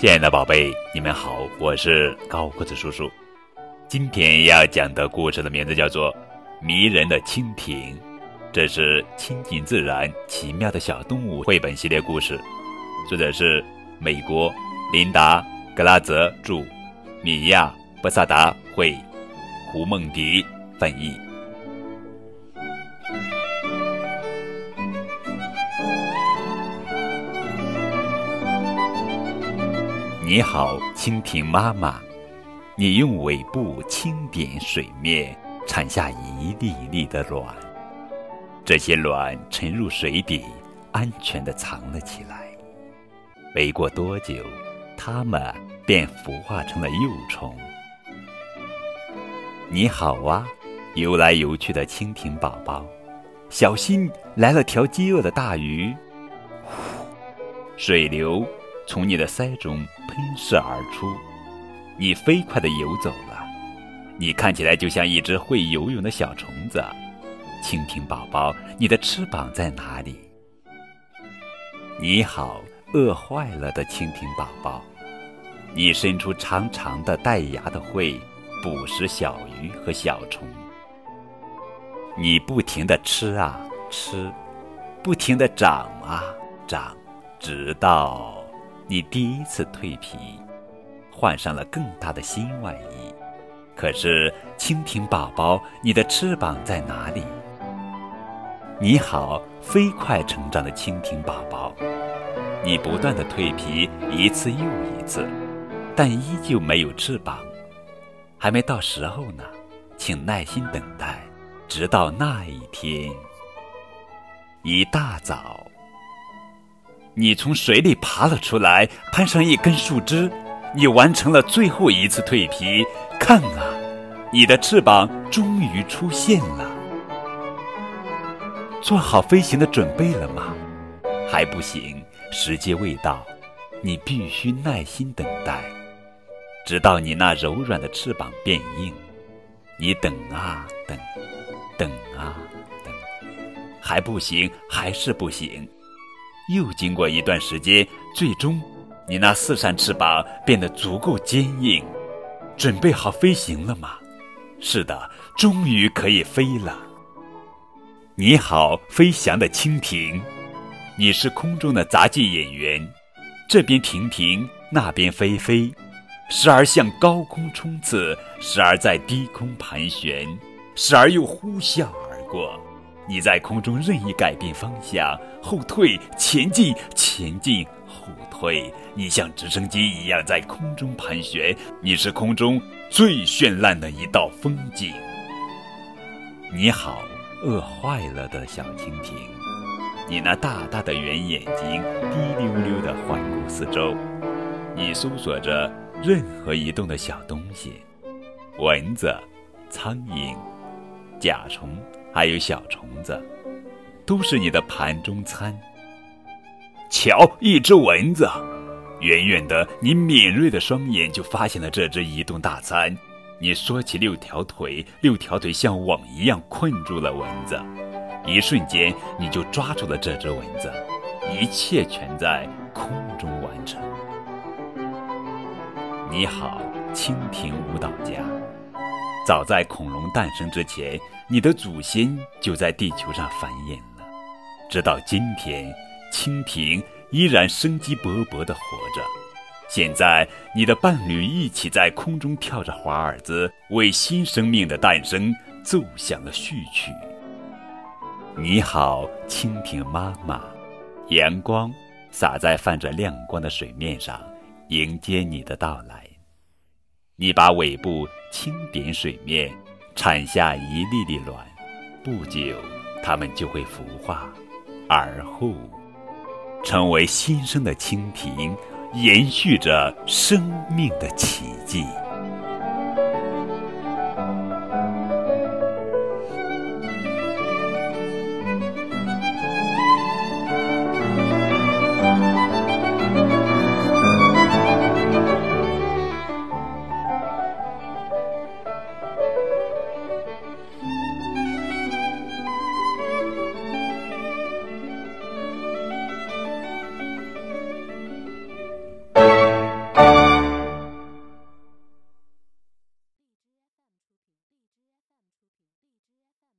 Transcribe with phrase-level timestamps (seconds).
[0.00, 3.10] 亲爱的宝贝，你们好，我是高个子叔叔。
[3.86, 6.10] 今天要讲的故事的名字叫做
[6.62, 7.94] 《迷人的蜻蜓》，
[8.50, 12.40] 这是亲近自然、奇妙的小动物绘本系列故事，
[13.10, 13.62] 作者是
[13.98, 14.50] 美国
[14.90, 15.42] 琳达·
[15.76, 16.64] 格拉泽著，
[17.20, 17.70] 米亚·
[18.00, 18.96] 波萨达绘，
[19.70, 20.42] 胡梦迪
[20.78, 21.14] 翻译。
[30.30, 32.00] 你好，蜻蜓妈妈，
[32.76, 37.44] 你用尾部轻点水面，产下一粒一粒的卵。
[38.64, 40.44] 这些卵沉入水底，
[40.92, 42.46] 安全地藏了起来。
[43.52, 44.36] 没过多久，
[44.96, 45.52] 它们
[45.84, 47.52] 便孵化成了幼虫。
[49.68, 50.46] 你好啊，
[50.94, 52.86] 游来游去的蜻蜓宝宝，
[53.48, 55.92] 小心来了条饥饿的大鱼。
[57.76, 58.46] 水流。
[58.86, 59.76] 从你的腮中
[60.08, 61.14] 喷射而出，
[61.96, 63.46] 你飞快地游走了。
[64.16, 66.84] 你看起来就像一只会游泳的小虫子。
[67.62, 70.18] 蜻蜓宝宝，你的翅膀在哪里？
[72.00, 72.60] 你好，
[72.92, 74.82] 饿坏了的蜻蜓宝宝，
[75.74, 78.18] 你伸出长长的带牙的喙，
[78.62, 80.48] 捕食小鱼和小虫。
[82.18, 83.60] 你不停地吃啊
[83.90, 84.30] 吃，
[85.02, 86.24] 不停地长啊
[86.66, 86.96] 长，
[87.38, 88.39] 直到。
[88.90, 90.18] 你第一次蜕皮，
[91.12, 93.14] 换上了更大的新外衣。
[93.76, 97.22] 可是，蜻蜓宝宝，你的翅膀在哪里？
[98.80, 101.72] 你好，飞快成长的蜻蜓宝宝，
[102.64, 105.24] 你不断的蜕皮，一次又一次，
[105.94, 107.38] 但依旧没有翅膀。
[108.38, 109.44] 还没到时候呢，
[109.96, 111.20] 请耐心等待，
[111.68, 113.08] 直到那一天。
[114.64, 115.64] 一大早。
[117.20, 120.30] 你从水里爬了出来，攀上一根树枝，
[120.74, 122.82] 你完成了最后一次蜕皮。
[123.20, 123.74] 看啊，
[124.32, 126.70] 你的翅膀终于出现了。
[128.80, 130.54] 做好飞行的准备了吗？
[131.30, 133.22] 还不行，时间未到。
[133.82, 135.62] 你必须耐心等待，
[136.64, 138.94] 直到你那柔软的翅膀变硬。
[139.78, 140.96] 你等啊等，
[141.76, 142.34] 等啊
[142.82, 142.94] 等，
[143.78, 145.68] 还不行，还是不行。
[146.54, 148.60] 又经过一段时间，最终，
[149.08, 151.84] 你那四扇翅膀变得足够坚硬，
[152.56, 153.98] 准备好飞行了吗？
[154.58, 156.76] 是的，终于可以飞了。
[158.16, 160.20] 你好，飞翔的蜻蜓，
[160.98, 162.92] 你是空中的杂技演员，
[163.48, 165.72] 这边停停，那边飞飞，
[166.28, 170.26] 时而向高空冲刺，时而在低空盘旋，
[170.74, 172.60] 时而又呼啸而过。
[173.10, 178.72] 你在空中任意改变方向，后退、前进、前进、后退。
[178.94, 181.52] 你像直升机一样在空中盘旋。
[181.82, 184.94] 你是空中最绚烂的一道风景。
[186.54, 187.02] 你好，
[187.42, 189.12] 饿坏了的小蜻蜓。
[190.08, 191.82] 你那大大的圆眼睛
[192.12, 193.92] 滴溜溜地环顾四周。
[194.76, 195.68] 你搜索着
[196.00, 197.82] 任何移动的小东西，
[198.60, 199.12] 蚊子、
[199.68, 200.32] 苍蝇、
[201.18, 201.76] 甲虫。
[202.12, 203.20] 还有小虫子，
[204.04, 205.56] 都是你的盘中餐。
[206.90, 208.28] 瞧，一只蚊子，
[209.00, 212.96] 远远的，你敏锐的双眼就发现了这只移动大餐。
[213.38, 217.58] 你缩起六条腿，六条腿像网一样困住了蚊子。
[218.26, 220.70] 一瞬间，你就抓住了这只蚊子。
[221.32, 223.80] 一切全在空中完成。
[226.10, 226.60] 你好，
[226.92, 228.20] 蜻蜓舞蹈家。
[229.30, 230.98] 早在恐龙诞生之前，
[231.28, 234.04] 你的祖先就在地球上繁衍了。
[234.68, 235.72] 直到今天，
[236.12, 236.82] 蜻蜓
[237.12, 238.60] 依然生机勃勃地活
[238.92, 239.00] 着。
[239.68, 245.32] 现在，你的伴侣一起在空中跳着华尔兹，为新生命的诞生
[245.62, 246.90] 奏响了序曲。
[248.36, 250.42] 你好，蜻蜓妈妈。
[251.10, 251.72] 阳光
[252.10, 254.20] 洒在泛着亮光的水面上，
[254.70, 256.04] 迎接你的到来。
[257.14, 259.50] 你把尾部轻点水面，
[259.94, 261.44] 产下一粒粒卵，
[262.04, 262.56] 不久，
[263.02, 264.32] 它们就会孵化，
[264.88, 265.52] 而后，
[266.64, 268.56] 成为新生的蜻蜓，
[268.94, 271.84] 延续着生命的奇迹。